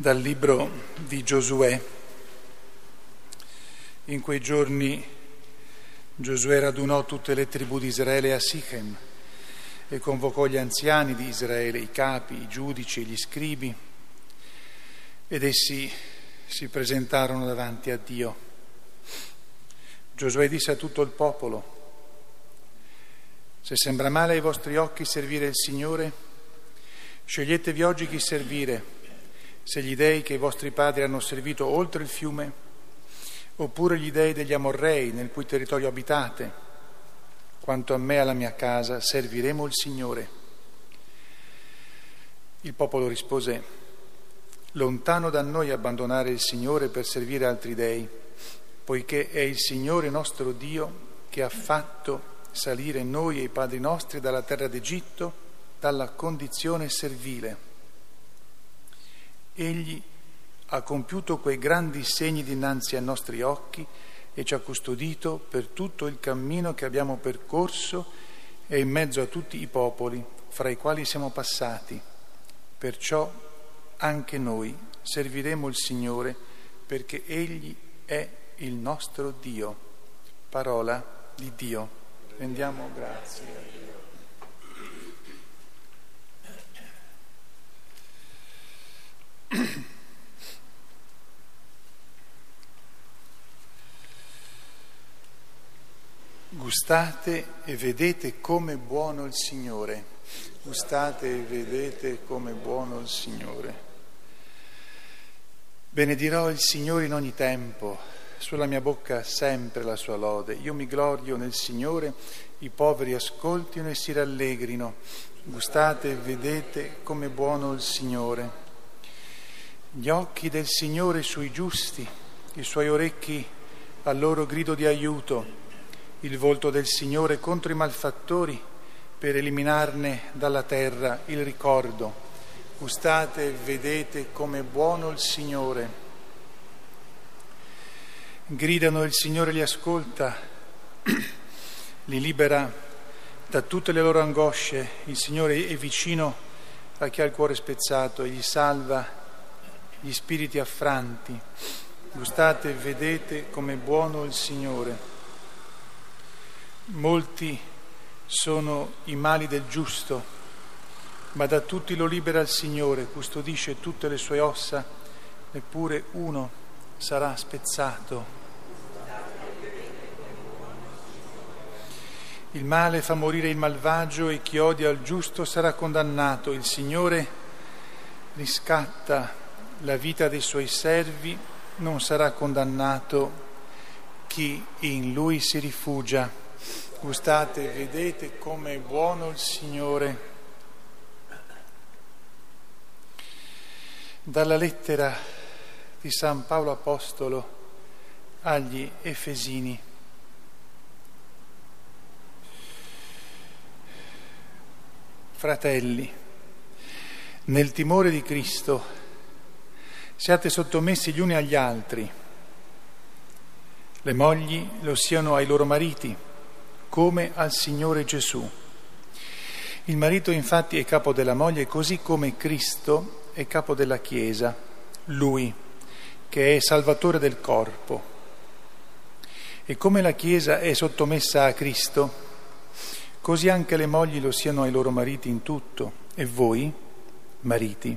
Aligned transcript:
dal 0.00 0.18
libro 0.18 0.70
di 0.96 1.22
Giosuè. 1.22 1.78
In 4.06 4.20
quei 4.22 4.40
giorni 4.40 5.06
Giosuè 6.14 6.58
radunò 6.58 7.04
tutte 7.04 7.34
le 7.34 7.48
tribù 7.48 7.78
di 7.78 7.88
Israele 7.88 8.32
a 8.32 8.40
Sichem 8.40 8.96
e 9.90 9.98
convocò 9.98 10.46
gli 10.46 10.56
anziani 10.56 11.14
di 11.14 11.28
Israele, 11.28 11.80
i 11.80 11.90
capi, 11.90 12.32
i 12.32 12.48
giudici 12.48 13.00
e 13.00 13.04
gli 13.04 13.16
scribi, 13.16 13.74
ed 15.28 15.44
essi 15.44 15.92
si 16.46 16.68
presentarono 16.68 17.44
davanti 17.44 17.90
a 17.90 17.98
Dio. 18.02 18.48
Giosuè 20.14 20.48
disse 20.48 20.70
a 20.70 20.76
tutto 20.76 21.02
il 21.02 21.10
popolo, 21.10 21.78
se 23.60 23.76
sembra 23.76 24.08
male 24.08 24.32
ai 24.32 24.40
vostri 24.40 24.78
occhi 24.78 25.04
servire 25.04 25.48
il 25.48 25.56
Signore, 25.56 26.10
sceglietevi 27.26 27.82
oggi 27.82 28.08
chi 28.08 28.18
servire 28.18 28.98
se 29.62 29.82
gli 29.82 29.94
dei 29.96 30.22
che 30.22 30.34
i 30.34 30.38
vostri 30.38 30.70
padri 30.70 31.02
hanno 31.02 31.20
servito 31.20 31.66
oltre 31.66 32.02
il 32.02 32.08
fiume, 32.08 32.52
oppure 33.56 33.98
gli 33.98 34.10
dei 34.10 34.32
degli 34.32 34.52
Amorrei 34.52 35.12
nel 35.12 35.30
cui 35.30 35.46
territorio 35.46 35.88
abitate. 35.88 36.68
Quanto 37.60 37.94
a 37.94 37.98
me 37.98 38.14
e 38.14 38.18
alla 38.18 38.32
mia 38.32 38.54
casa 38.54 39.00
serviremo 39.00 39.66
il 39.66 39.74
Signore. 39.74 40.28
Il 42.62 42.74
popolo 42.74 43.06
rispose, 43.06 43.62
lontano 44.72 45.30
da 45.30 45.42
noi 45.42 45.70
abbandonare 45.70 46.30
il 46.30 46.40
Signore 46.40 46.88
per 46.88 47.04
servire 47.04 47.46
altri 47.46 47.74
dei, 47.74 48.08
poiché 48.84 49.30
è 49.30 49.40
il 49.40 49.58
Signore 49.58 50.10
nostro 50.10 50.52
Dio 50.52 51.08
che 51.28 51.42
ha 51.42 51.48
fatto 51.48 52.38
salire 52.50 53.02
noi 53.02 53.38
e 53.38 53.44
i 53.44 53.48
padri 53.48 53.78
nostri 53.78 54.20
dalla 54.20 54.42
terra 54.42 54.68
d'Egitto, 54.68 55.32
dalla 55.78 56.08
condizione 56.10 56.88
servile. 56.88 57.69
Egli 59.62 60.02
ha 60.66 60.82
compiuto 60.82 61.38
quei 61.38 61.58
grandi 61.58 62.04
segni 62.04 62.42
dinanzi 62.42 62.96
ai 62.96 63.02
nostri 63.02 63.42
occhi 63.42 63.86
e 64.32 64.44
ci 64.44 64.54
ha 64.54 64.58
custodito 64.60 65.38
per 65.38 65.66
tutto 65.66 66.06
il 66.06 66.18
cammino 66.20 66.74
che 66.74 66.84
abbiamo 66.84 67.16
percorso 67.16 68.06
e 68.66 68.78
in 68.78 68.88
mezzo 68.88 69.20
a 69.20 69.26
tutti 69.26 69.60
i 69.60 69.66
popoli 69.66 70.24
fra 70.48 70.70
i 70.70 70.76
quali 70.76 71.04
siamo 71.04 71.30
passati. 71.30 72.00
Perciò 72.78 73.30
anche 73.96 74.38
noi 74.38 74.76
serviremo 75.02 75.68
il 75.68 75.76
Signore 75.76 76.34
perché 76.86 77.24
Egli 77.26 77.74
è 78.04 78.28
il 78.56 78.74
nostro 78.74 79.34
Dio. 79.40 79.88
Parola 80.48 81.32
di 81.34 81.52
Dio. 81.54 81.88
Rendiamo 82.38 82.90
grazie. 82.94 83.89
Gustate 96.50 97.46
e 97.64 97.76
vedete 97.76 98.40
come 98.40 98.76
buono 98.76 99.24
il 99.24 99.34
Signore. 99.34 100.04
Gustate 100.62 101.34
e 101.34 101.42
vedete 101.42 102.24
come 102.24 102.52
buono 102.52 103.00
il 103.00 103.08
Signore. 103.08 103.88
Benedirò 105.88 106.48
il 106.50 106.60
Signore 106.60 107.06
in 107.06 107.14
ogni 107.14 107.34
tempo, 107.34 107.98
sulla 108.38 108.66
mia 108.66 108.80
bocca 108.80 109.24
sempre 109.24 109.82
la 109.82 109.96
sua 109.96 110.14
lode. 110.14 110.54
Io 110.54 110.74
mi 110.74 110.86
glorio 110.86 111.36
nel 111.36 111.54
Signore, 111.54 112.14
i 112.58 112.68
poveri 112.68 113.14
ascoltino 113.14 113.88
e 113.88 113.96
si 113.96 114.12
rallegrino. 114.12 114.94
Gustate 115.42 116.12
e 116.12 116.14
vedete 116.14 116.98
come 117.02 117.28
buono 117.28 117.72
il 117.72 117.80
Signore. 117.80 118.69
Gli 119.92 120.08
occhi 120.08 120.48
del 120.48 120.68
Signore 120.68 121.20
sui 121.24 121.50
giusti, 121.50 122.08
i 122.54 122.62
suoi 122.62 122.88
orecchi 122.88 123.44
al 124.04 124.20
loro 124.20 124.46
grido 124.46 124.76
di 124.76 124.86
aiuto, 124.86 125.44
il 126.20 126.38
volto 126.38 126.70
del 126.70 126.86
Signore 126.86 127.40
contro 127.40 127.72
i 127.72 127.74
malfattori 127.74 128.62
per 129.18 129.34
eliminarne 129.34 130.30
dalla 130.30 130.62
terra 130.62 131.22
il 131.24 131.42
ricordo. 131.42 132.14
Gustate 132.78 133.48
e 133.48 133.50
vedete 133.50 134.30
come 134.30 134.62
buono 134.62 135.10
il 135.10 135.18
Signore. 135.18 135.90
Gridano 138.46 139.02
il 139.02 139.12
Signore 139.12 139.50
li 139.50 139.60
ascolta, 139.60 140.36
li 142.04 142.20
libera 142.20 142.72
da 143.48 143.60
tutte 143.62 143.90
le 143.90 144.02
loro 144.02 144.20
angosce. 144.20 144.88
Il 145.06 145.16
Signore 145.16 145.66
è 145.66 145.74
vicino 145.74 146.32
a 146.98 147.08
chi 147.08 147.22
ha 147.22 147.24
il 147.24 147.32
cuore 147.32 147.56
spezzato 147.56 148.22
e 148.22 148.28
gli 148.28 148.42
salva 148.42 149.18
gli 150.00 150.12
spiriti 150.12 150.58
affranti. 150.58 151.38
Gustate 152.12 152.70
e 152.70 152.74
vedete 152.74 153.50
come 153.50 153.76
buono 153.76 154.24
il 154.24 154.32
Signore. 154.32 154.98
Molti 156.86 157.58
sono 158.26 158.94
i 159.04 159.14
mali 159.14 159.46
del 159.46 159.66
giusto, 159.68 160.22
ma 161.32 161.46
da 161.46 161.60
tutti 161.60 161.94
lo 161.94 162.06
libera 162.06 162.40
il 162.40 162.48
Signore, 162.48 163.04
custodisce 163.04 163.78
tutte 163.78 164.08
le 164.08 164.16
sue 164.16 164.40
ossa, 164.40 164.84
neppure 165.52 166.04
uno 166.12 166.50
sarà 166.96 167.36
spezzato. 167.36 168.38
Il 172.52 172.64
male 172.64 173.00
fa 173.00 173.14
morire 173.14 173.48
il 173.48 173.56
malvagio 173.56 174.28
e 174.28 174.42
chi 174.42 174.58
odia 174.58 174.88
il 174.88 175.02
giusto 175.02 175.44
sarà 175.44 175.72
condannato. 175.72 176.50
Il 176.50 176.64
Signore 176.64 177.28
riscatta 178.34 179.32
la 179.82 179.96
vita 179.96 180.28
dei 180.28 180.40
suoi 180.40 180.66
servi, 180.66 181.36
non 181.76 182.00
sarà 182.00 182.32
condannato 182.32 183.48
chi 184.26 184.64
in 184.80 185.12
lui 185.12 185.40
si 185.40 185.58
rifugia. 185.58 186.30
Gustate 187.00 187.68
vedete 187.68 188.38
come 188.38 188.74
è 188.74 188.78
buono 188.78 189.30
il 189.30 189.38
Signore. 189.38 190.28
Dalla 194.22 194.56
lettera 194.56 195.16
di 196.00 196.10
San 196.10 196.44
Paolo 196.46 196.72
Apostolo 196.72 197.58
agli 198.42 198.90
Efesini. 199.00 199.80
Fratelli, 205.32 206.12
nel 207.44 207.72
timore 207.72 208.10
di 208.10 208.20
Cristo, 208.20 208.99
Siate 210.22 210.50
sottomessi 210.50 211.14
gli 211.14 211.20
uni 211.20 211.34
agli 211.34 211.54
altri. 211.54 212.06
Le 214.02 214.12
mogli 214.12 214.68
lo 214.82 214.94
siano 214.94 215.34
ai 215.34 215.46
loro 215.46 215.64
mariti, 215.64 216.14
come 216.90 217.32
al 217.34 217.50
Signore 217.50 218.04
Gesù. 218.04 218.46
Il 219.84 219.96
marito 219.96 220.30
infatti 220.30 220.78
è 220.78 220.84
capo 220.84 221.14
della 221.14 221.32
moglie 221.32 221.66
così 221.66 222.00
come 222.02 222.36
Cristo 222.36 223.28
è 223.32 223.46
capo 223.46 223.74
della 223.74 223.96
Chiesa, 224.00 224.54
lui 225.06 225.54
che 226.28 226.54
è 226.54 226.60
salvatore 226.60 227.18
del 227.18 227.40
corpo. 227.40 228.02
E 229.64 229.74
come 229.78 230.02
la 230.02 230.12
Chiesa 230.12 230.60
è 230.60 230.74
sottomessa 230.74 231.46
a 231.46 231.54
Cristo, 231.54 232.12
così 233.22 233.48
anche 233.48 233.78
le 233.78 233.86
mogli 233.86 234.20
lo 234.20 234.32
siano 234.32 234.64
ai 234.64 234.70
loro 234.70 234.90
mariti 234.90 235.30
in 235.30 235.42
tutto. 235.42 235.92
E 236.14 236.26
voi, 236.26 236.70
mariti, 237.40 237.96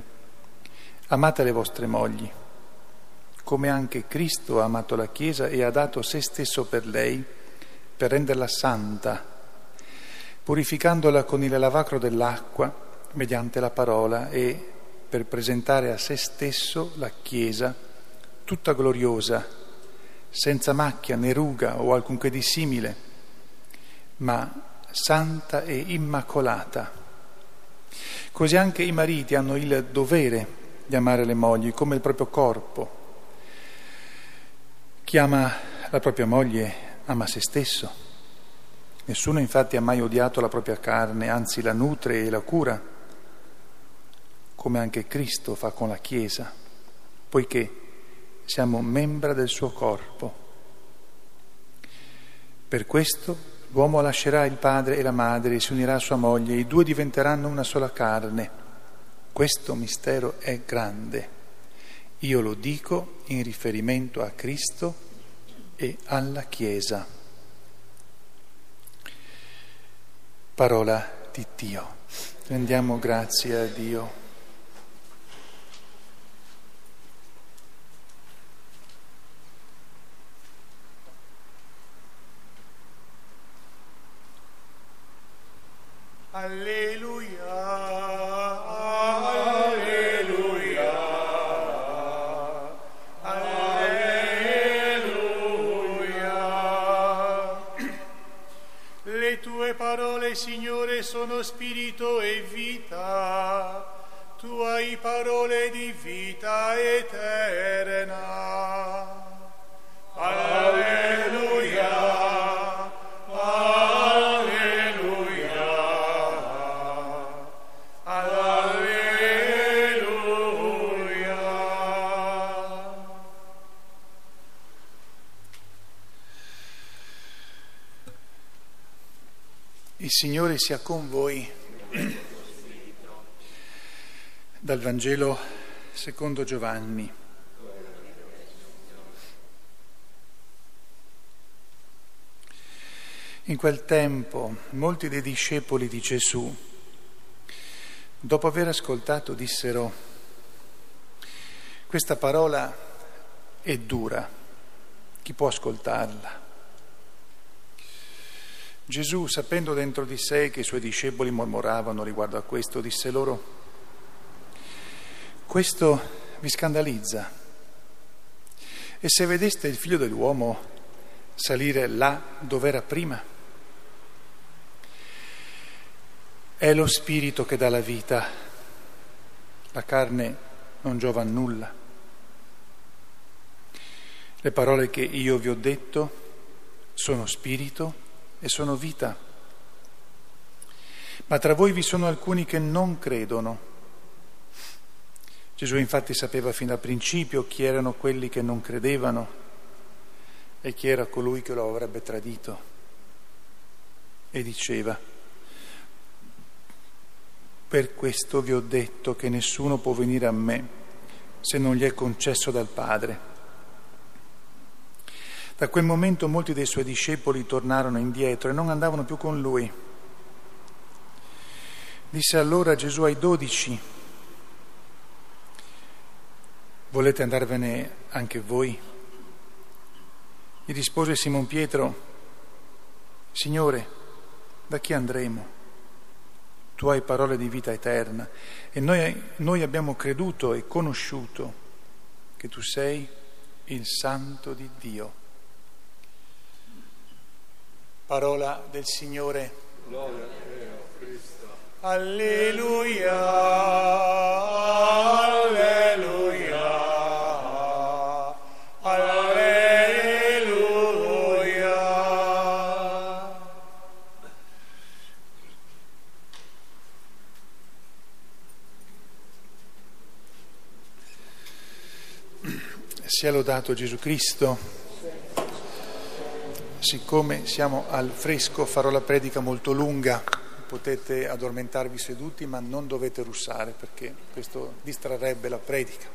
Amate 1.08 1.44
le 1.44 1.52
vostre 1.52 1.86
mogli, 1.86 2.30
come 3.44 3.68
anche 3.68 4.06
Cristo 4.08 4.62
ha 4.62 4.64
amato 4.64 4.96
la 4.96 5.08
Chiesa 5.08 5.48
e 5.48 5.62
ha 5.62 5.70
dato 5.70 6.00
se 6.00 6.22
stesso 6.22 6.64
per 6.64 6.86
lei, 6.86 7.22
per 7.94 8.10
renderla 8.10 8.48
santa, 8.48 9.22
purificandola 10.42 11.24
con 11.24 11.42
il 11.42 11.58
lavacro 11.58 11.98
dell'acqua 11.98 12.74
mediante 13.12 13.60
la 13.60 13.68
parola 13.68 14.30
e 14.30 14.72
per 15.06 15.26
presentare 15.26 15.92
a 15.92 15.98
se 15.98 16.16
stesso 16.16 16.92
la 16.96 17.10
Chiesa 17.10 17.74
tutta 18.42 18.72
gloriosa, 18.72 19.46
senza 20.30 20.72
macchia 20.72 21.16
né 21.16 21.34
ruga 21.34 21.82
o 21.82 21.92
alcunché 21.92 22.30
di 22.30 22.40
simile, 22.40 22.96
ma 24.16 24.80
santa 24.90 25.64
e 25.64 25.84
immacolata. 25.86 26.90
Così 28.32 28.56
anche 28.56 28.82
i 28.82 28.90
mariti 28.90 29.34
hanno 29.34 29.56
il 29.56 29.84
dovere 29.92 30.62
di 30.86 30.96
amare 30.96 31.24
le 31.24 31.34
mogli 31.34 31.72
come 31.72 31.94
il 31.94 32.00
proprio 32.00 32.26
corpo. 32.26 33.02
Chi 35.04 35.18
ama 35.18 35.52
la 35.90 36.00
propria 36.00 36.26
moglie 36.26 36.74
ama 37.06 37.26
se 37.26 37.40
stesso. 37.40 38.02
Nessuno 39.06 39.38
infatti 39.38 39.76
ha 39.76 39.80
mai 39.80 40.00
odiato 40.00 40.40
la 40.40 40.48
propria 40.48 40.78
carne, 40.78 41.28
anzi 41.28 41.60
la 41.60 41.72
nutre 41.72 42.24
e 42.24 42.30
la 42.30 42.40
cura, 42.40 42.80
come 44.54 44.78
anche 44.78 45.06
Cristo 45.06 45.54
fa 45.54 45.70
con 45.72 45.88
la 45.88 45.98
Chiesa, 45.98 46.50
poiché 47.28 47.80
siamo 48.46 48.80
membra 48.80 49.34
del 49.34 49.48
suo 49.48 49.70
corpo. 49.72 50.42
Per 52.66 52.86
questo 52.86 53.36
l'uomo 53.72 54.00
lascerà 54.00 54.46
il 54.46 54.56
padre 54.56 54.96
e 54.96 55.02
la 55.02 55.12
madre 55.12 55.56
e 55.56 55.60
si 55.60 55.72
unirà 55.72 55.96
a 55.96 55.98
sua 55.98 56.16
moglie, 56.16 56.54
i 56.54 56.66
due 56.66 56.82
diventeranno 56.82 57.46
una 57.48 57.62
sola 57.62 57.92
carne. 57.92 58.63
Questo 59.34 59.74
mistero 59.74 60.38
è 60.38 60.60
grande. 60.64 61.28
Io 62.20 62.40
lo 62.40 62.54
dico 62.54 63.22
in 63.26 63.42
riferimento 63.42 64.22
a 64.22 64.30
Cristo 64.30 64.94
e 65.74 65.96
alla 66.04 66.42
Chiesa. 66.42 67.04
Parola 70.54 71.28
di 71.32 71.44
Dio. 71.56 71.96
Rendiamo 72.46 73.00
grazie 73.00 73.58
a 73.58 73.66
Dio. 73.66 74.23
Il 130.04 130.10
Signore 130.10 130.58
sia 130.58 130.80
con 130.80 131.08
voi. 131.08 131.50
Dal 134.58 134.78
Vangelo 134.78 135.38
secondo 135.94 136.44
Giovanni. 136.44 137.10
In 143.44 143.56
quel 143.56 143.86
tempo 143.86 144.54
molti 144.72 145.08
dei 145.08 145.22
discepoli 145.22 145.88
di 145.88 146.00
Gesù, 146.00 146.54
dopo 148.20 148.46
aver 148.46 148.68
ascoltato, 148.68 149.32
dissero, 149.32 149.90
questa 151.86 152.16
parola 152.16 152.76
è 153.62 153.78
dura, 153.78 154.28
chi 155.22 155.32
può 155.32 155.46
ascoltarla? 155.46 156.43
Gesù, 158.86 159.26
sapendo 159.26 159.72
dentro 159.72 160.04
di 160.04 160.18
sé 160.18 160.50
che 160.50 160.60
i 160.60 160.64
suoi 160.64 160.80
discepoli 160.80 161.30
mormoravano 161.30 162.02
riguardo 162.02 162.36
a 162.36 162.42
questo, 162.42 162.82
disse 162.82 163.10
loro, 163.10 163.42
questo 165.46 166.00
vi 166.40 166.50
scandalizza. 166.50 167.32
E 169.00 169.08
se 169.08 169.24
vedeste 169.24 169.68
il 169.68 169.76
figlio 169.76 169.96
dell'uomo 169.96 170.72
salire 171.34 171.86
là 171.86 172.22
dove 172.40 172.68
era 172.68 172.82
prima? 172.82 173.22
È 176.56 176.74
lo 176.74 176.86
spirito 176.86 177.46
che 177.46 177.56
dà 177.56 177.70
la 177.70 177.80
vita, 177.80 178.28
la 179.72 179.82
carne 179.84 180.36
non 180.82 180.98
giova 180.98 181.22
a 181.22 181.24
nulla. 181.24 181.72
Le 184.40 184.52
parole 184.52 184.90
che 184.90 185.00
io 185.00 185.38
vi 185.38 185.48
ho 185.48 185.54
detto 185.54 186.22
sono 186.92 187.24
spirito 187.24 188.02
e 188.44 188.48
sono 188.50 188.76
vita. 188.76 189.16
Ma 191.28 191.38
tra 191.38 191.54
voi 191.54 191.72
vi 191.72 191.80
sono 191.80 192.06
alcuni 192.06 192.44
che 192.44 192.58
non 192.58 192.98
credono. 192.98 193.72
Gesù 195.56 195.78
infatti 195.78 196.12
sapeva 196.12 196.52
fin 196.52 196.66
dal 196.66 196.78
principio 196.78 197.46
chi 197.46 197.64
erano 197.64 197.94
quelli 197.94 198.28
che 198.28 198.42
non 198.42 198.60
credevano 198.60 199.42
e 200.60 200.74
chi 200.74 200.88
era 200.88 201.06
colui 201.06 201.40
che 201.40 201.54
lo 201.54 201.70
avrebbe 201.70 202.02
tradito. 202.02 202.72
E 204.30 204.42
diceva, 204.42 205.00
per 207.66 207.94
questo 207.94 208.42
vi 208.42 208.52
ho 208.52 208.60
detto 208.60 209.16
che 209.16 209.30
nessuno 209.30 209.78
può 209.78 209.94
venire 209.94 210.26
a 210.26 210.32
me 210.32 210.68
se 211.40 211.56
non 211.56 211.76
gli 211.76 211.84
è 211.84 211.94
concesso 211.94 212.50
dal 212.50 212.68
Padre. 212.68 213.33
Da 215.56 215.68
quel 215.68 215.84
momento 215.84 216.26
molti 216.26 216.52
dei 216.52 216.66
suoi 216.66 216.82
discepoli 216.82 217.46
tornarono 217.46 217.98
indietro 217.98 218.50
e 218.50 218.52
non 218.52 218.70
andavano 218.70 219.04
più 219.04 219.16
con 219.16 219.40
lui. 219.40 219.70
Disse 222.10 222.38
allora 222.38 222.74
Gesù 222.74 223.02
ai 223.04 223.16
dodici, 223.16 223.78
volete 226.90 227.22
andarvene 227.22 227.94
anche 228.08 228.40
voi? 228.40 228.76
Gli 230.64 230.72
rispose 230.72 231.14
Simon 231.14 231.46
Pietro, 231.46 232.02
Signore, 233.30 233.88
da 234.66 234.80
chi 234.80 234.92
andremo? 234.92 235.52
Tu 236.74 236.88
hai 236.88 237.00
parole 237.02 237.36
di 237.36 237.48
vita 237.48 237.70
eterna 237.72 238.28
e 238.72 238.80
noi, 238.80 239.22
noi 239.36 239.62
abbiamo 239.62 239.94
creduto 239.94 240.52
e 240.52 240.66
conosciuto 240.66 241.54
che 242.36 242.48
tu 242.48 242.60
sei 242.60 243.08
il 243.66 243.86
Santo 243.86 244.52
di 244.52 244.68
Dio. 244.80 245.22
Parola 248.14 248.62
del 248.70 248.84
Signore. 248.86 249.50
Gloria 249.88 250.22
a 250.22 250.28
te, 250.28 250.78
Cristo. 251.00 251.48
Alleluia, 251.80 253.20
alleluia, 255.62 256.52
alleluia. 258.82 259.62
Sia 273.06 273.32
lodato 273.32 273.74
Gesù 273.74 273.96
Cristo 273.98 274.83
siccome 276.84 277.46
siamo 277.46 277.86
al 277.88 278.10
fresco 278.10 278.66
farò 278.66 278.90
la 278.90 279.00
predica 279.00 279.40
molto 279.40 279.72
lunga, 279.72 280.22
potete 280.68 281.26
addormentarvi 281.26 281.96
seduti 281.96 282.44
ma 282.44 282.60
non 282.60 282.86
dovete 282.86 283.22
russare 283.22 283.74
perché 283.76 284.14
questo 284.32 284.74
distrarrebbe 284.82 285.48
la 285.48 285.56
predica. 285.56 286.06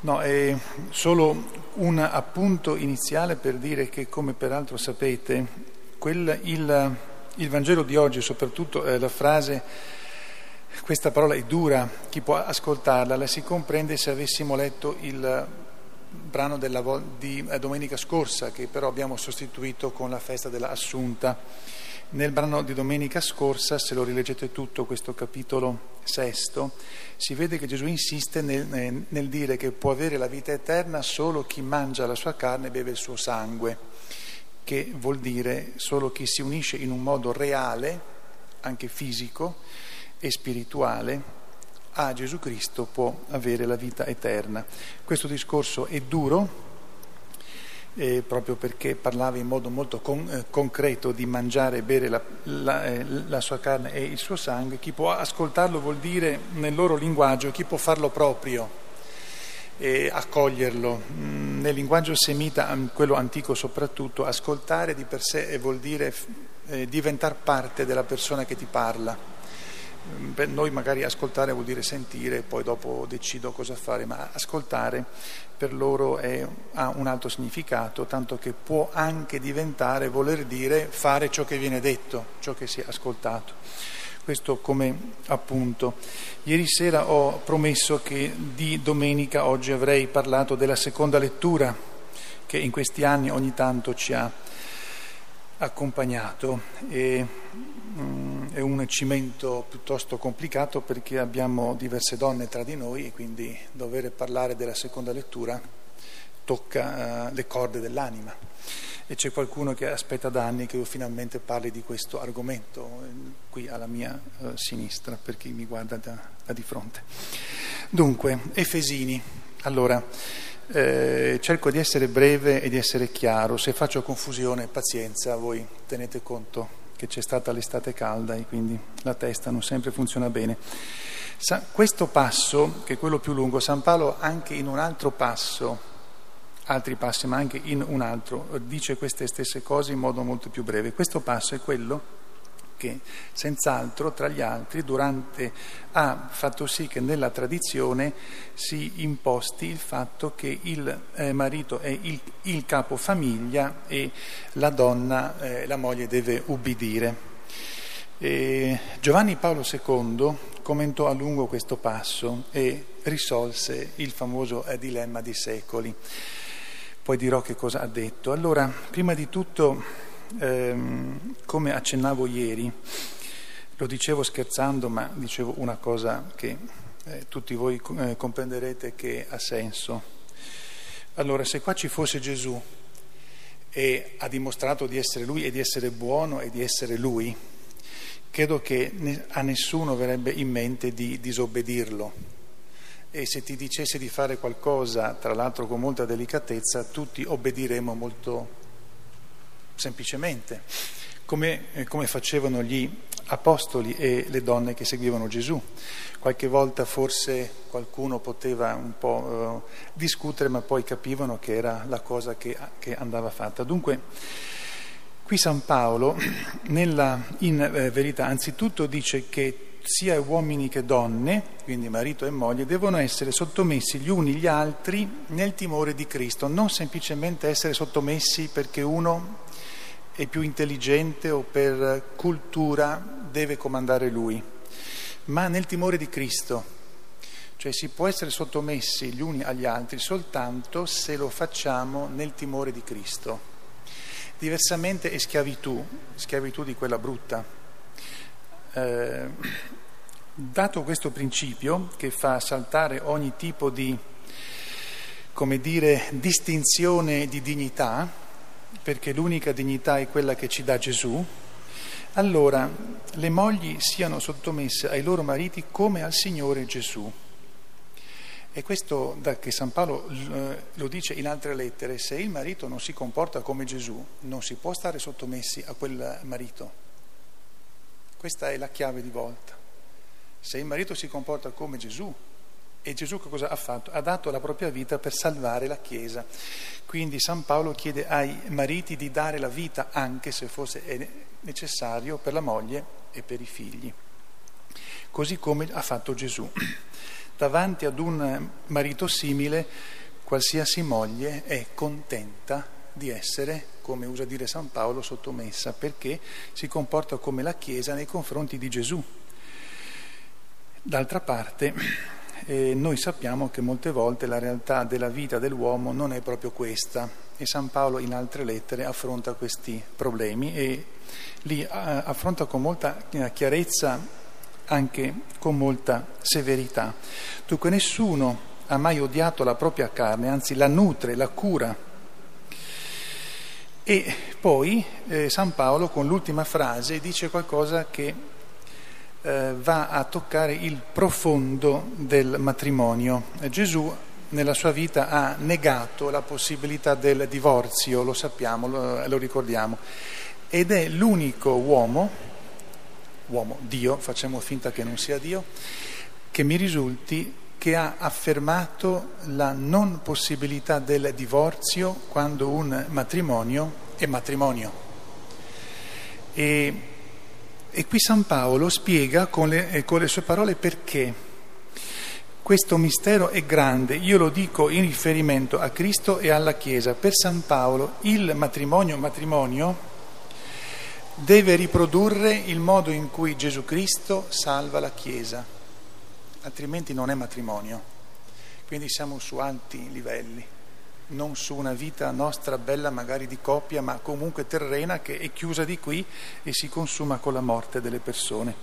No, 0.00 0.20
è 0.20 0.56
solo 0.90 1.50
un 1.74 1.98
appunto 1.98 2.76
iniziale 2.76 3.34
per 3.34 3.54
dire 3.54 3.88
che, 3.88 4.08
come 4.08 4.32
peraltro 4.32 4.76
sapete, 4.76 5.44
quel, 5.98 6.38
il, 6.44 6.96
il, 7.34 7.48
Vangelo 7.48 7.82
di 7.82 7.96
oggi, 7.96 8.20
soprattutto 8.20 8.84
eh, 8.84 8.96
la 9.00 9.08
frase, 9.08 9.60
questa 10.82 11.10
parola 11.10 11.34
è 11.34 11.42
dura, 11.42 11.90
chi 12.08 12.20
può 12.20 12.36
ascoltarla, 12.36 13.16
la 13.16 13.26
si 13.26 13.42
comprende 13.42 13.96
se 13.96 14.10
avessimo 14.10 14.54
letto 14.54 14.96
il 15.00 15.66
brano 16.10 16.58
della, 16.58 16.82
di 17.18 17.46
eh, 17.48 17.58
domenica 17.58 17.96
scorsa 17.96 18.50
che 18.50 18.66
però 18.66 18.88
abbiamo 18.88 19.16
sostituito 19.16 19.90
con 19.90 20.10
la 20.10 20.18
festa 20.18 20.48
della 20.48 20.70
Assunta. 20.70 21.38
Nel 22.10 22.32
brano 22.32 22.62
di 22.62 22.72
domenica 22.72 23.20
scorsa, 23.20 23.78
se 23.78 23.94
lo 23.94 24.02
rileggete 24.02 24.50
tutto 24.50 24.86
questo 24.86 25.12
capitolo 25.12 25.96
sesto, 26.04 26.72
si 27.16 27.34
vede 27.34 27.58
che 27.58 27.66
Gesù 27.66 27.84
insiste 27.86 28.40
nel, 28.40 29.04
nel 29.08 29.28
dire 29.28 29.58
che 29.58 29.72
può 29.72 29.90
avere 29.90 30.16
la 30.16 30.26
vita 30.26 30.50
eterna 30.50 31.02
solo 31.02 31.44
chi 31.44 31.60
mangia 31.60 32.06
la 32.06 32.14
sua 32.14 32.34
carne 32.34 32.68
e 32.68 32.70
beve 32.70 32.92
il 32.92 32.96
suo 32.96 33.16
sangue, 33.16 33.76
che 34.64 34.90
vuol 34.96 35.18
dire 35.18 35.72
solo 35.76 36.10
chi 36.10 36.24
si 36.26 36.40
unisce 36.40 36.78
in 36.78 36.90
un 36.90 37.02
modo 37.02 37.30
reale, 37.30 38.00
anche 38.60 38.88
fisico 38.88 39.56
e 40.18 40.30
spirituale, 40.30 41.36
a 42.00 42.12
Gesù 42.12 42.38
Cristo 42.38 42.84
può 42.84 43.12
avere 43.30 43.66
la 43.66 43.74
vita 43.74 44.06
eterna. 44.06 44.64
Questo 45.04 45.26
discorso 45.26 45.86
è 45.86 46.00
duro, 46.00 46.66
eh, 47.94 48.22
proprio 48.22 48.54
perché 48.54 48.94
parlava 48.94 49.36
in 49.36 49.48
modo 49.48 49.68
molto 49.68 49.98
con, 49.98 50.28
eh, 50.30 50.44
concreto 50.48 51.10
di 51.10 51.26
mangiare 51.26 51.78
e 51.78 51.82
bere 51.82 52.08
la, 52.08 52.22
la, 52.44 52.84
eh, 52.84 53.04
la, 53.04 53.40
sua 53.40 53.58
carne 53.58 53.92
e 53.92 54.04
il 54.04 54.18
suo 54.18 54.36
sangue. 54.36 54.78
Chi 54.78 54.92
può 54.92 55.10
ascoltarlo 55.10 55.80
vuol 55.80 55.96
dire 55.96 56.38
nel 56.52 56.76
loro 56.76 56.94
linguaggio, 56.94 57.50
chi 57.50 57.64
può 57.64 57.78
farlo 57.78 58.10
proprio 58.10 58.70
e 59.76 60.08
accoglierlo. 60.12 61.02
Mm, 61.14 61.60
nel 61.62 61.74
linguaggio 61.74 62.14
semita, 62.14 62.76
quello 62.94 63.14
antico 63.14 63.54
soprattutto, 63.54 64.24
ascoltare 64.24 64.94
di 64.94 65.02
per 65.02 65.20
sé 65.20 65.58
vuol 65.58 65.80
dire 65.80 66.14
eh, 66.68 66.86
diventare 66.86 67.34
parte 67.42 67.84
della 67.84 68.04
persona 68.04 68.44
che 68.44 68.54
ti 68.54 68.68
parla 68.70 69.37
per 70.34 70.48
noi 70.48 70.70
magari 70.70 71.04
ascoltare 71.04 71.52
vuol 71.52 71.64
dire 71.64 71.82
sentire, 71.82 72.42
poi 72.42 72.62
dopo 72.62 73.06
decido 73.08 73.52
cosa 73.52 73.74
fare, 73.74 74.04
ma 74.04 74.30
ascoltare 74.32 75.04
per 75.56 75.74
loro 75.74 76.18
è, 76.18 76.46
ha 76.74 76.92
un 76.94 77.06
altro 77.06 77.28
significato, 77.28 78.06
tanto 78.06 78.38
che 78.38 78.52
può 78.52 78.90
anche 78.92 79.40
diventare 79.40 80.08
voler 80.08 80.44
dire 80.44 80.86
fare 80.88 81.30
ciò 81.30 81.44
che 81.44 81.58
viene 81.58 81.80
detto, 81.80 82.24
ciò 82.38 82.54
che 82.54 82.66
si 82.66 82.80
è 82.80 82.84
ascoltato. 82.86 83.54
Questo 84.22 84.58
come 84.58 85.14
appunto. 85.26 85.94
Ieri 86.44 86.66
sera 86.66 87.08
ho 87.08 87.38
promesso 87.38 88.00
che 88.02 88.32
di 88.36 88.82
domenica 88.82 89.46
oggi 89.46 89.72
avrei 89.72 90.06
parlato 90.06 90.54
della 90.54 90.76
seconda 90.76 91.18
lettura 91.18 91.74
che 92.44 92.58
in 92.58 92.70
questi 92.70 93.04
anni 93.04 93.30
ogni 93.30 93.54
tanto 93.54 93.94
ci 93.94 94.12
ha 94.12 94.30
accompagnato. 95.58 96.60
E, 96.88 97.26
mm, 97.98 98.48
è 98.52 98.60
un 98.60 98.86
cimento 98.88 99.64
piuttosto 99.68 100.16
complicato 100.16 100.80
perché 100.80 101.18
abbiamo 101.18 101.74
diverse 101.74 102.16
donne 102.16 102.48
tra 102.48 102.64
di 102.64 102.76
noi 102.76 103.06
e 103.06 103.12
quindi 103.12 103.56
dover 103.72 104.10
parlare 104.12 104.56
della 104.56 104.74
seconda 104.74 105.12
lettura 105.12 105.60
tocca 106.44 107.28
uh, 107.28 107.34
le 107.34 107.46
corde 107.46 107.78
dell'anima 107.78 108.34
e 109.10 109.14
c'è 109.14 109.32
qualcuno 109.32 109.72
che 109.72 109.88
aspetta 109.88 110.28
da 110.28 110.44
anni 110.44 110.66
che 110.66 110.76
io 110.76 110.84
finalmente 110.84 111.38
parli 111.38 111.70
di 111.70 111.82
questo 111.82 112.20
argomento 112.20 113.00
eh, 113.02 113.08
qui 113.48 113.66
alla 113.66 113.86
mia 113.86 114.20
eh, 114.40 114.50
sinistra 114.54 115.16
per 115.20 115.38
chi 115.38 115.48
mi 115.48 115.64
guarda 115.64 115.96
da, 115.96 116.20
da 116.44 116.52
di 116.52 116.60
fronte. 116.60 117.02
Dunque, 117.88 118.38
Efesini. 118.52 119.20
Allora, 119.62 120.04
eh, 120.68 121.38
cerco 121.40 121.70
di 121.70 121.78
essere 121.78 122.08
breve 122.08 122.60
e 122.62 122.68
di 122.68 122.76
essere 122.76 123.10
chiaro, 123.10 123.56
se 123.56 123.72
faccio 123.72 124.02
confusione, 124.02 124.66
pazienza, 124.66 125.36
voi 125.36 125.66
tenete 125.86 126.22
conto 126.22 126.76
che 126.96 127.06
c'è 127.06 127.22
stata 127.22 127.52
l'estate 127.52 127.92
calda 127.92 128.34
e 128.34 128.44
quindi 128.46 128.78
la 129.02 129.14
testa 129.14 129.50
non 129.50 129.62
sempre 129.62 129.90
funziona 129.90 130.28
bene. 130.30 130.56
Sa, 131.36 131.64
questo 131.70 132.06
passo, 132.06 132.82
che 132.84 132.94
è 132.94 132.98
quello 132.98 133.18
più 133.18 133.32
lungo, 133.32 133.60
San 133.60 133.82
Paolo 133.82 134.16
anche 134.18 134.54
in 134.54 134.66
un 134.66 134.78
altro 134.78 135.10
passo 135.10 135.96
altri 136.70 136.96
passi, 136.96 137.26
ma 137.26 137.36
anche 137.36 137.60
in 137.64 137.82
un 137.86 138.00
altro, 138.02 138.48
dice 138.60 138.96
queste 138.96 139.26
stesse 139.26 139.62
cose 139.62 139.92
in 139.92 139.98
modo 139.98 140.22
molto 140.22 140.50
più 140.50 140.64
breve. 140.64 140.92
Questo 140.92 141.20
passo 141.20 141.54
è 141.54 141.60
quello 141.60 142.16
che 142.78 143.00
senz'altro 143.32 144.14
tra 144.14 144.28
gli 144.28 144.40
altri 144.40 144.82
durante, 144.82 145.52
ha 145.92 146.28
fatto 146.30 146.66
sì 146.66 146.86
che 146.86 147.00
nella 147.00 147.28
tradizione 147.28 148.14
si 148.54 149.02
imposti 149.02 149.66
il 149.66 149.76
fatto 149.76 150.32
che 150.34 150.58
il 150.62 151.00
eh, 151.14 151.34
marito 151.34 151.80
è 151.80 151.88
il, 151.88 152.18
il 152.42 152.64
capofamiglia 152.64 153.80
e 153.86 154.10
la 154.52 154.70
donna, 154.70 155.38
eh, 155.40 155.66
la 155.66 155.76
moglie 155.76 156.06
deve 156.06 156.42
ubbidire. 156.46 157.26
E 158.16 158.78
Giovanni 159.00 159.36
Paolo 159.36 159.62
II 159.70 160.36
commentò 160.62 161.08
a 161.08 161.12
lungo 161.12 161.46
questo 161.46 161.76
passo 161.76 162.44
e 162.50 162.84
risolse 163.02 163.92
il 163.96 164.10
famoso 164.10 164.64
eh, 164.64 164.78
dilemma 164.78 165.20
di 165.20 165.34
secoli 165.34 165.94
poi 167.08 167.16
dirò 167.16 167.40
che 167.40 167.54
cosa 167.54 167.80
ha 167.80 167.86
detto. 167.86 168.32
Allora, 168.32 168.70
prima 168.90 169.14
di 169.14 169.30
tutto, 169.30 169.82
ehm, 170.38 171.36
come 171.44 171.72
accennavo 171.72 172.26
ieri, 172.26 172.70
lo 173.76 173.86
dicevo 173.86 174.22
scherzando, 174.22 174.88
ma 174.88 175.10
dicevo 175.14 175.54
una 175.56 175.76
cosa 175.76 176.30
che 176.34 176.56
eh, 177.04 177.26
tutti 177.28 177.54
voi 177.54 177.80
eh, 177.98 178.16
comprenderete 178.16 178.94
che 178.94 179.26
ha 179.28 179.38
senso. 179.38 180.16
Allora, 181.14 181.44
se 181.44 181.60
qua 181.60 181.74
ci 181.74 181.88
fosse 181.88 182.20
Gesù 182.20 182.60
e 183.70 184.14
ha 184.18 184.28
dimostrato 184.28 184.86
di 184.86 184.98
essere 184.98 185.24
Lui 185.24 185.44
e 185.44 185.50
di 185.50 185.58
essere 185.58 185.90
buono 185.90 186.40
e 186.40 186.50
di 186.50 186.62
essere 186.62 186.96
Lui, 186.96 187.34
credo 188.30 188.60
che 188.60 189.24
a 189.28 189.42
nessuno 189.42 189.96
verrebbe 189.96 190.30
in 190.30 190.50
mente 190.50 190.92
di 190.92 191.20
disobbedirlo 191.20 192.36
e 193.10 193.24
se 193.24 193.42
ti 193.42 193.56
dicesse 193.56 193.98
di 193.98 194.08
fare 194.08 194.36
qualcosa, 194.36 195.14
tra 195.14 195.32
l'altro 195.32 195.66
con 195.66 195.80
molta 195.80 196.04
delicatezza, 196.04 196.84
tutti 196.84 197.24
obbediremo 197.24 197.94
molto 197.94 198.56
semplicemente, 199.78 200.62
come, 201.24 201.72
eh, 201.72 201.84
come, 201.84 202.06
facevano 202.06 202.62
gli 202.62 202.88
apostoli 203.26 203.94
e 203.94 204.26
le 204.28 204.42
donne 204.42 204.74
che 204.74 204.84
seguivano 204.84 205.28
Gesù. 205.28 205.60
Qualche 206.18 206.48
volta 206.48 206.84
forse 206.84 207.50
qualcuno 207.68 208.18
poteva 208.18 208.74
un 208.74 208.94
po' 208.98 209.62
eh, 209.64 209.70
discutere, 209.92 210.48
ma 210.48 210.60
poi 210.60 210.82
capivano 210.82 211.38
che 211.38 211.54
era 211.54 211.84
la 211.88 212.00
cosa 212.00 212.36
che, 212.36 212.56
che 212.78 212.94
andava 212.96 213.30
fatta. 213.30 213.62
Dunque, 213.62 214.00
qui 215.22 215.36
San 215.36 215.64
Paolo, 215.64 216.16
nella, 216.68 217.22
in 217.38 217.60
eh, 217.60 217.90
verità, 217.90 218.26
anzitutto 218.26 218.86
dice 218.86 219.28
che 219.28 219.67
sia 219.88 220.20
uomini 220.20 220.68
che 220.68 220.84
donne, 220.84 221.42
quindi 221.64 221.88
marito 221.88 222.26
e 222.26 222.30
moglie, 222.30 222.66
devono 222.66 222.98
essere 222.98 223.32
sottomessi 223.32 223.98
gli 223.98 224.10
uni 224.10 224.34
gli 224.34 224.46
altri 224.46 225.24
nel 225.28 225.54
timore 225.54 225.94
di 225.94 226.06
Cristo, 226.06 226.46
non 226.46 226.68
semplicemente 226.68 227.48
essere 227.48 227.72
sottomessi 227.72 228.50
perché 228.52 228.82
uno 228.82 229.38
è 230.12 230.26
più 230.26 230.42
intelligente 230.42 231.30
o 231.30 231.40
per 231.40 232.12
cultura 232.16 233.02
deve 233.30 233.56
comandare 233.56 234.10
lui, 234.10 234.42
ma 235.26 235.48
nel 235.48 235.64
timore 235.64 235.96
di 235.96 236.10
Cristo. 236.10 236.76
Cioè 237.56 237.72
si 237.72 237.88
può 237.88 238.06
essere 238.06 238.30
sottomessi 238.30 239.10
gli 239.12 239.22
uni 239.22 239.42
agli 239.42 239.64
altri 239.64 239.98
soltanto 239.98 240.84
se 240.84 241.16
lo 241.16 241.30
facciamo 241.30 242.08
nel 242.08 242.34
timore 242.34 242.72
di 242.72 242.82
Cristo. 242.84 243.40
Diversamente 244.38 245.10
è 245.10 245.18
schiavitù, 245.18 245.82
schiavitù 246.14 246.62
di 246.62 246.74
quella 246.74 246.98
brutta. 246.98 247.42
Eh, 248.74 249.28
dato 250.40 250.84
questo 250.84 251.10
principio 251.10 251.88
che 251.96 252.12
fa 252.12 252.38
saltare 252.38 253.00
ogni 253.02 253.32
tipo 253.36 253.70
di, 253.70 253.96
come 255.32 255.58
dire, 255.58 256.06
distinzione 256.10 257.26
di 257.26 257.42
dignità, 257.42 258.08
perché 258.80 259.12
l'unica 259.12 259.50
dignità 259.50 259.98
è 259.98 260.08
quella 260.08 260.36
che 260.36 260.46
ci 260.46 260.62
dà 260.62 260.78
Gesù, 260.78 261.24
allora 262.12 262.70
le 263.14 263.30
mogli 263.30 263.80
siano 263.80 264.20
sottomesse 264.20 264.88
ai 264.88 265.02
loro 265.02 265.24
mariti 265.24 265.64
come 265.72 266.04
al 266.04 266.12
Signore 266.12 266.64
Gesù. 266.66 267.12
E 268.52 268.62
questo 268.62 269.16
da 269.20 269.40
che 269.40 269.50
San 269.50 269.72
Paolo 269.72 270.08
eh, 270.08 270.62
lo 270.74 270.86
dice 270.86 271.14
in 271.14 271.26
altre 271.26 271.56
lettere, 271.56 271.98
se 271.98 272.14
il 272.14 272.30
marito 272.30 272.68
non 272.68 272.78
si 272.78 272.92
comporta 272.92 273.40
come 273.40 273.64
Gesù, 273.64 274.04
non 274.20 274.40
si 274.40 274.54
può 274.54 274.72
stare 274.72 275.00
sottomessi 275.00 275.64
a 275.66 275.74
quel 275.74 276.20
marito. 276.22 276.86
Questa 278.16 278.50
è 278.50 278.56
la 278.56 278.68
chiave 278.68 279.02
di 279.02 279.10
volta. 279.10 279.57
Se 280.40 280.58
il 280.58 280.64
marito 280.64 280.94
si 280.94 281.08
comporta 281.08 281.50
come 281.50 281.76
Gesù, 281.76 282.14
e 282.82 282.94
Gesù 282.94 283.20
che 283.20 283.28
cosa 283.28 283.48
ha 283.48 283.56
fatto? 283.56 283.90
Ha 283.90 284.00
dato 284.00 284.30
la 284.30 284.40
propria 284.40 284.70
vita 284.70 284.98
per 284.98 285.12
salvare 285.12 285.66
la 285.66 285.78
Chiesa. 285.78 286.24
Quindi 286.86 287.20
San 287.20 287.44
Paolo 287.44 287.72
chiede 287.72 288.06
ai 288.06 288.40
mariti 288.48 288.96
di 288.96 289.10
dare 289.10 289.38
la 289.38 289.48
vita 289.48 289.88
anche 289.92 290.30
se 290.30 290.46
fosse 290.46 291.26
necessario 291.40 292.16
per 292.16 292.32
la 292.32 292.40
moglie 292.40 292.84
e 293.10 293.22
per 293.22 293.40
i 293.40 293.46
figli. 293.46 293.92
Così 295.10 295.38
come 295.38 295.68
ha 295.70 295.82
fatto 295.82 296.14
Gesù. 296.14 296.50
Davanti 297.36 297.84
ad 297.84 297.98
un 297.98 298.48
marito 298.66 299.06
simile, 299.06 299.66
qualsiasi 300.24 300.82
moglie 300.82 301.44
è 301.44 301.66
contenta 301.74 302.66
di 302.92 303.10
essere 303.10 303.66
come 303.82 304.06
usa 304.06 304.24
dire 304.24 304.46
San 304.46 304.70
Paolo, 304.70 305.02
sottomessa, 305.02 305.72
perché 305.72 306.20
si 306.52 306.68
comporta 306.68 307.16
come 307.16 307.42
la 307.42 307.54
Chiesa 307.54 307.94
nei 307.94 308.06
confronti 308.06 308.58
di 308.58 308.68
Gesù. 308.68 309.02
D'altra 310.88 311.20
parte, 311.20 311.74
eh, 312.46 312.72
noi 312.74 312.96
sappiamo 312.96 313.50
che 313.50 313.60
molte 313.60 313.90
volte 313.90 314.24
la 314.24 314.38
realtà 314.38 314.84
della 314.84 315.10
vita 315.10 315.38
dell'uomo 315.38 315.92
non 315.92 316.14
è 316.14 316.22
proprio 316.22 316.50
questa 316.50 317.06
e 317.36 317.44
San 317.44 317.68
Paolo 317.68 317.98
in 317.98 318.14
altre 318.14 318.42
lettere 318.42 318.86
affronta 318.86 319.34
questi 319.34 319.82
problemi 319.94 320.54
e 320.56 320.84
li 321.42 321.60
eh, 321.60 321.68
affronta 321.70 322.46
con 322.46 322.62
molta 322.62 322.96
eh, 323.10 323.30
chiarezza, 323.34 324.00
anche 324.64 325.14
con 325.38 325.58
molta 325.58 326.06
severità. 326.22 326.94
Dunque 327.46 327.68
nessuno 327.68 328.40
ha 328.68 328.78
mai 328.78 328.98
odiato 328.98 329.44
la 329.44 329.56
propria 329.56 329.90
carne, 329.92 330.30
anzi 330.30 330.54
la 330.54 330.68
nutre, 330.68 331.16
la 331.16 331.28
cura 331.28 331.76
e 333.82 334.14
poi 334.40 334.82
eh, 335.08 335.28
San 335.28 335.54
Paolo 335.54 335.90
con 335.90 336.06
l'ultima 336.06 336.44
frase 336.44 336.98
dice 336.98 337.28
qualcosa 337.28 337.88
che 337.90 338.36
eh, 339.28 339.54
va 339.58 339.88
a 339.88 340.04
toccare 340.04 340.54
il 340.54 340.80
profondo 340.90 341.90
del 341.96 342.36
matrimonio. 342.38 343.24
Gesù 343.50 343.94
nella 344.30 344.54
sua 344.54 344.70
vita 344.70 345.08
ha 345.10 345.36
negato 345.38 346.08
la 346.08 346.22
possibilità 346.22 346.94
del 346.94 347.28
divorzio, 347.28 348.02
lo 348.02 348.14
sappiamo, 348.14 348.68
lo, 348.68 349.06
lo 349.06 349.18
ricordiamo, 349.18 349.76
ed 350.48 350.70
è 350.70 350.88
l'unico 350.88 351.56
uomo, 351.56 352.08
uomo 353.26 353.58
Dio, 353.60 353.98
facciamo 353.98 354.40
finta 354.40 354.70
che 354.70 354.82
non 354.82 354.96
sia 354.96 355.18
Dio, 355.18 355.44
che 356.30 356.42
mi 356.42 356.56
risulti 356.56 357.34
che 357.58 357.76
ha 357.76 357.96
affermato 357.98 359.10
la 359.26 359.52
non 359.52 360.00
possibilità 360.02 360.78
del 360.78 361.12
divorzio 361.14 361.92
quando 362.08 362.48
un 362.48 362.86
matrimonio 362.88 363.72
è 363.96 364.06
matrimonio. 364.06 364.86
E 366.32 366.96
E 367.70 367.86
qui 367.86 368.00
San 368.00 368.24
Paolo 368.24 368.68
spiega 368.68 369.26
con 369.26 369.48
le, 369.48 369.70
eh, 369.70 369.84
con 369.84 370.00
le 370.00 370.08
sue 370.08 370.22
parole 370.22 370.54
perché 370.54 371.26
questo 372.42 372.78
mistero 372.78 373.28
è 373.28 373.44
grande, 373.44 373.94
io 373.94 374.16
lo 374.16 374.30
dico 374.30 374.70
in 374.70 374.80
riferimento 374.80 375.60
a 375.60 375.68
Cristo 375.68 376.18
e 376.18 376.30
alla 376.30 376.54
Chiesa. 376.54 376.94
Per 376.94 377.12
San 377.14 377.44
Paolo 377.44 377.96
il 378.00 378.34
matrimonio, 378.34 378.96
matrimonio 378.96 379.76
deve 381.14 381.56
riprodurre 381.56 382.32
il 382.32 382.58
modo 382.58 382.90
in 382.90 383.10
cui 383.10 383.36
Gesù 383.36 383.66
Cristo 383.66 384.26
salva 384.30 384.80
la 384.80 384.92
Chiesa, 384.92 385.44
altrimenti 386.42 386.94
non 386.94 387.10
è 387.10 387.14
matrimonio. 387.14 387.96
Quindi 388.66 388.88
siamo 388.88 389.18
su 389.18 389.36
alti 389.36 389.90
livelli, 389.92 390.42
non 391.08 391.36
su 391.36 391.54
una 391.54 391.72
vita 391.72 392.10
nostra 392.10 392.58
bella 392.58 392.90
magari 392.90 393.26
di 393.26 393.38
coppia, 393.40 393.82
ma 393.82 393.98
comunque 393.98 394.46
terrena 394.46 395.00
che 395.00 395.18
è 395.18 395.32
chiusa 395.32 395.64
di 395.64 395.78
qui 395.78 396.04
e 396.42 396.52
si 396.52 396.68
consuma 396.68 397.18
con 397.18 397.32
la 397.32 397.40
morte 397.40 397.80
delle 397.80 398.00
persone. 398.00 398.54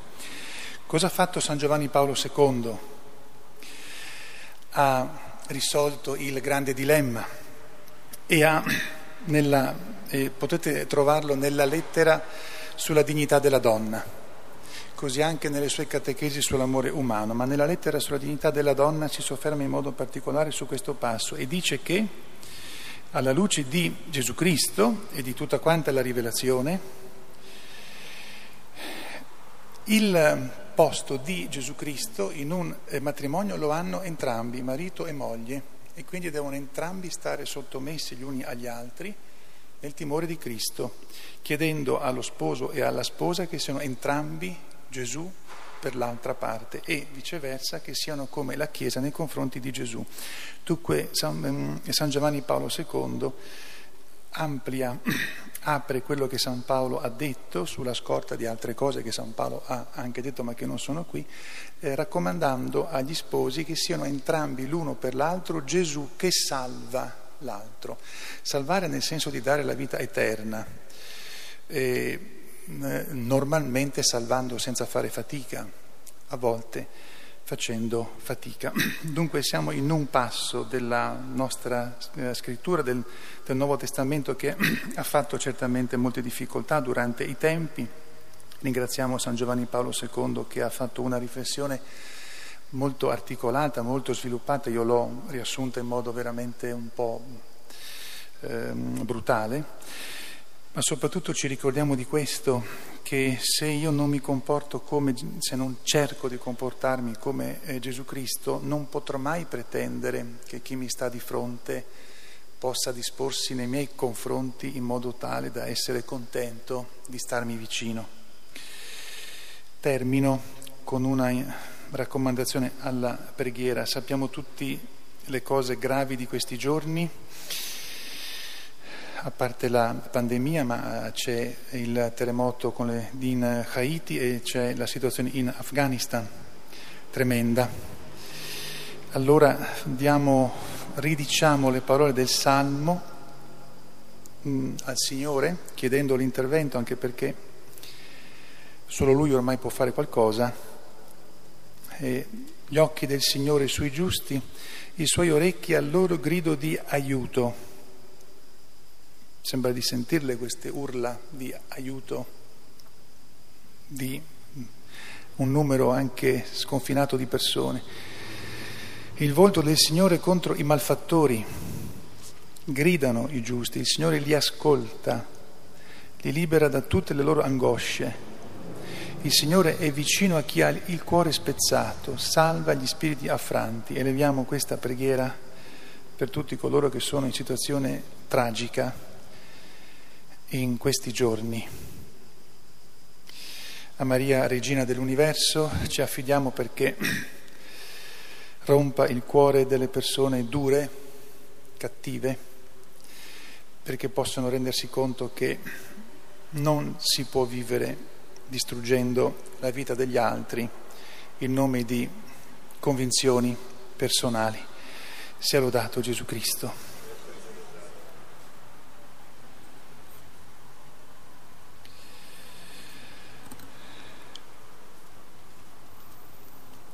Cosa 0.85 1.07
ha 1.07 1.09
fatto 1.09 1.39
San 1.39 1.57
Giovanni 1.57 1.87
Paolo 1.87 2.13
II? 2.15 2.93
ha 4.77 5.37
risolto 5.47 6.15
il 6.15 6.39
grande 6.41 6.73
dilemma 6.73 7.25
e 8.25 8.43
ha, 8.43 8.63
nella, 9.25 9.73
eh, 10.09 10.29
potete 10.29 10.85
trovarlo 10.87 11.35
nella 11.35 11.65
lettera 11.65 12.23
sulla 12.75 13.03
dignità 13.03 13.39
della 13.39 13.59
donna, 13.59 14.03
così 14.93 15.21
anche 15.21 15.47
nelle 15.47 15.69
sue 15.69 15.87
catechesi 15.87 16.41
sull'amore 16.41 16.89
umano, 16.89 17.33
ma 17.33 17.45
nella 17.45 17.65
lettera 17.65 17.99
sulla 17.99 18.17
dignità 18.17 18.51
della 18.51 18.73
donna 18.73 19.07
si 19.07 19.21
sofferma 19.21 19.63
in 19.63 19.69
modo 19.69 19.91
particolare 19.91 20.51
su 20.51 20.65
questo 20.65 20.93
passo 20.93 21.35
e 21.35 21.47
dice 21.47 21.81
che 21.81 22.05
alla 23.11 23.31
luce 23.31 23.67
di 23.67 23.93
Gesù 24.09 24.33
Cristo 24.33 25.07
e 25.11 25.21
di 25.21 25.33
tutta 25.33 25.59
quanta 25.59 25.91
la 25.91 26.01
rivelazione, 26.01 26.79
il 29.85 30.51
posto 30.73 31.17
di 31.17 31.47
Gesù 31.47 31.75
Cristo 31.75 32.31
in 32.31 32.51
un 32.51 32.75
eh, 32.85 32.99
matrimonio 32.99 33.55
lo 33.55 33.69
hanno 33.69 34.01
entrambi, 34.01 34.61
marito 34.61 35.05
e 35.05 35.13
moglie, 35.13 35.73
e 35.93 36.03
quindi 36.03 36.29
devono 36.29 36.55
entrambi 36.55 37.09
stare 37.09 37.45
sottomessi 37.45 38.15
gli 38.15 38.23
uni 38.23 38.43
agli 38.43 38.67
altri 38.67 39.15
nel 39.79 39.93
timore 39.93 40.25
di 40.25 40.37
Cristo, 40.37 40.95
chiedendo 41.41 41.99
allo 42.01 42.21
sposo 42.21 42.71
e 42.71 42.81
alla 42.81 43.03
sposa 43.03 43.45
che 43.45 43.59
siano 43.59 43.79
entrambi 43.79 44.55
Gesù 44.89 45.31
per 45.85 45.95
l'altra 45.95 46.33
parte 46.33 46.81
e 46.83 47.05
viceversa 47.11 47.79
che 47.79 47.93
siano 47.93 48.25
come 48.25 48.55
la 48.55 48.69
Chiesa 48.69 48.99
nei 48.99 49.11
confronti 49.11 49.59
di 49.59 49.69
Gesù. 49.69 50.03
Dunque 50.63 51.09
San, 51.11 51.45
ehm, 51.45 51.91
San 51.91 52.09
Giovanni 52.09 52.41
Paolo 52.41 52.71
II 52.75 53.31
amplia, 54.31 54.99
apre 55.61 56.01
quello 56.01 56.25
che 56.25 56.39
San 56.39 56.65
Paolo 56.65 56.99
ha 56.99 57.09
detto 57.09 57.65
sulla 57.65 57.93
scorta 57.93 58.35
di 58.35 58.47
altre 58.47 58.73
cose 58.73 59.03
che 59.03 59.11
San 59.11 59.35
Paolo 59.35 59.61
ha 59.67 59.89
anche 59.91 60.23
detto 60.23 60.43
ma 60.43 60.55
che 60.55 60.65
non 60.65 60.79
sono 60.79 61.03
qui, 61.03 61.23
eh, 61.81 61.93
raccomandando 61.93 62.89
agli 62.89 63.13
sposi 63.13 63.63
che 63.63 63.75
siano 63.75 64.05
entrambi 64.05 64.65
l'uno 64.65 64.95
per 64.95 65.13
l'altro 65.13 65.63
Gesù 65.63 66.13
che 66.15 66.31
salva 66.31 67.15
l'altro. 67.39 67.99
Salvare 68.41 68.87
nel 68.87 69.03
senso 69.03 69.29
di 69.29 69.39
dare 69.39 69.61
la 69.61 69.75
vita 69.75 69.99
eterna, 69.99 70.65
eh, 71.67 72.44
normalmente 72.65 74.03
salvando 74.03 74.57
senza 74.57 74.85
fare 74.85 75.09
fatica, 75.09 75.67
a 76.27 76.37
volte 76.37 76.87
facendo 77.45 78.13
fatica. 78.17 78.73
Dunque 79.01 79.43
siamo 79.43 79.71
in 79.71 79.89
un 79.91 80.09
passo 80.09 80.63
della 80.63 81.15
nostra 81.15 81.95
eh, 82.15 82.33
scrittura, 82.33 82.81
del, 82.81 83.03
del 83.45 83.55
Nuovo 83.55 83.77
Testamento 83.77 84.35
che 84.35 84.55
ha 84.95 85.03
fatto 85.03 85.37
certamente 85.37 85.95
molte 85.95 86.21
difficoltà 86.21 86.79
durante 86.79 87.23
i 87.23 87.37
tempi. 87.37 87.87
Ringraziamo 88.59 89.19
San 89.19 89.35
Giovanni 89.35 89.65
Paolo 89.65 89.91
II 89.91 90.45
che 90.47 90.63
ha 90.63 90.69
fatto 90.69 91.03
una 91.03 91.17
riflessione 91.17 91.79
molto 92.69 93.11
articolata, 93.11 93.83
molto 93.83 94.13
sviluppata, 94.13 94.71
io 94.71 94.83
l'ho 94.83 95.23
riassunta 95.27 95.79
in 95.79 95.85
modo 95.85 96.11
veramente 96.11 96.71
un 96.71 96.89
po' 96.93 97.21
eh, 98.41 98.71
brutale, 98.73 99.63
ma 100.75 100.81
soprattutto 100.81 101.33
ci 101.33 101.47
ricordiamo 101.47 101.95
di 101.95 102.05
questo, 102.05 102.61
che 103.01 103.37
se 103.39 103.65
io 103.65 103.91
non 103.91 104.09
mi 104.09 104.19
comporto 104.19 104.81
come, 104.81 105.15
se 105.39 105.55
non 105.55 105.77
cerco 105.83 106.27
di 106.27 106.37
comportarmi 106.37 107.15
come 107.17 107.61
eh, 107.63 107.79
Gesù 107.79 108.03
Cristo, 108.03 108.59
non 108.61 108.89
potrò 108.89 109.17
mai 109.17 109.45
pretendere 109.45 110.39
che 110.45 110.61
chi 110.61 110.75
mi 110.75 110.89
sta 110.89 111.07
di 111.07 111.21
fronte 111.21 111.85
possa 112.59 112.91
disporsi 112.91 113.53
nei 113.53 113.67
miei 113.67 113.91
confronti 113.95 114.75
in 114.75 114.83
modo 114.83 115.13
tale 115.13 115.49
da 115.49 115.65
essere 115.65 116.03
contento 116.03 116.89
di 117.07 117.19
starmi 117.19 117.55
vicino. 117.55 118.05
Termino 119.79 120.41
con 120.83 121.05
una 121.05 121.55
raccomandazione 121.91 122.73
alla 122.79 123.13
preghiera. 123.13 123.85
Sappiamo 123.85 124.29
tutti 124.29 124.77
le 125.23 125.41
cose 125.41 125.77
gravi 125.77 126.17
di 126.17 126.27
questi 126.27 126.57
giorni 126.57 127.09
a 129.27 129.31
parte 129.31 129.69
la 129.69 129.91
pandemia, 130.11 130.63
ma 130.63 131.09
c'è 131.11 131.55
il 131.71 132.13
terremoto 132.15 132.75
le, 132.83 133.09
in 133.21 133.65
Haiti 133.73 134.19
e 134.19 134.41
c'è 134.43 134.75
la 134.75 134.85
situazione 134.85 135.31
in 135.33 135.47
Afghanistan, 135.47 136.27
tremenda. 137.09 137.67
Allora 139.13 139.57
diamo, 139.83 140.53
ridiciamo 140.93 141.71
le 141.71 141.81
parole 141.81 142.13
del 142.13 142.27
Salmo 142.27 143.01
mh, 144.41 144.49
mm, 144.49 144.75
al 144.83 144.95
Signore, 144.95 145.57
chiedendo 145.73 146.15
l'intervento, 146.15 146.77
anche 146.77 146.95
perché 146.95 147.33
solo 148.85 149.11
Lui 149.11 149.33
ormai 149.33 149.57
può 149.57 149.71
fare 149.71 149.91
qualcosa. 149.91 150.53
E 151.97 152.27
gli 152.67 152.77
occhi 152.77 153.07
del 153.07 153.23
Signore 153.23 153.67
sui 153.67 153.89
giusti, 153.89 154.39
i 154.97 155.07
suoi 155.07 155.31
orecchi 155.31 155.73
al 155.73 155.89
loro 155.89 156.19
grido 156.19 156.53
di 156.53 156.79
aiuto. 156.89 157.73
Sembra 159.45 159.71
di 159.71 159.81
sentirle 159.83 160.37
queste 160.37 160.69
urla 160.69 161.19
di 161.29 161.53
aiuto 161.67 162.25
di 163.85 164.19
un 165.35 165.51
numero 165.51 165.91
anche 165.91 166.43
sconfinato 166.51 167.15
di 167.15 167.27
persone. 167.27 167.83
Il 169.17 169.33
volto 169.33 169.61
del 169.61 169.77
Signore 169.77 170.17
contro 170.17 170.55
i 170.55 170.63
malfattori. 170.63 171.45
Gridano 172.63 173.27
i 173.29 173.43
giusti, 173.43 173.77
il 173.77 173.85
Signore 173.85 174.17
li 174.17 174.33
ascolta, 174.33 175.23
li 176.21 176.31
libera 176.31 176.67
da 176.67 176.81
tutte 176.81 177.13
le 177.13 177.21
loro 177.21 177.43
angosce. 177.43 178.15
Il 179.21 179.31
Signore 179.31 179.77
è 179.77 179.91
vicino 179.91 180.37
a 180.37 180.41
chi 180.41 180.63
ha 180.63 180.69
il 180.69 181.03
cuore 181.03 181.31
spezzato, 181.31 182.17
salva 182.17 182.73
gli 182.73 182.87
spiriti 182.87 183.27
affranti. 183.27 183.95
Eleviamo 183.95 184.43
questa 184.43 184.77
preghiera 184.77 185.31
per 186.15 186.31
tutti 186.31 186.55
coloro 186.55 186.89
che 186.89 186.99
sono 186.99 187.27
in 187.27 187.33
situazione 187.33 188.01
tragica 188.27 189.13
in 190.49 190.77
questi 190.77 191.11
giorni. 191.11 191.67
A 193.97 194.03
Maria, 194.03 194.47
Regina 194.47 194.85
dell'Universo, 194.85 195.71
ci 195.87 196.01
affidiamo 196.01 196.51
perché 196.51 196.95
rompa 198.65 199.07
il 199.07 199.23
cuore 199.23 199.65
delle 199.65 199.87
persone 199.87 200.47
dure, 200.47 200.89
cattive, 201.77 202.37
perché 203.81 204.09
possano 204.09 204.49
rendersi 204.49 204.89
conto 204.89 205.31
che 205.33 205.59
non 206.51 206.95
si 206.99 207.23
può 207.25 207.45
vivere 207.45 208.13
distruggendo 208.47 209.41
la 209.59 209.71
vita 209.71 209.95
degli 209.95 210.17
altri 210.17 210.67
in 211.39 211.53
nome 211.53 211.83
di 211.83 212.07
convinzioni 212.79 213.55
personali. 213.95 214.59
Sia 215.37 215.59
lodato 215.59 216.01
Gesù 216.01 216.25
Cristo. 216.25 216.94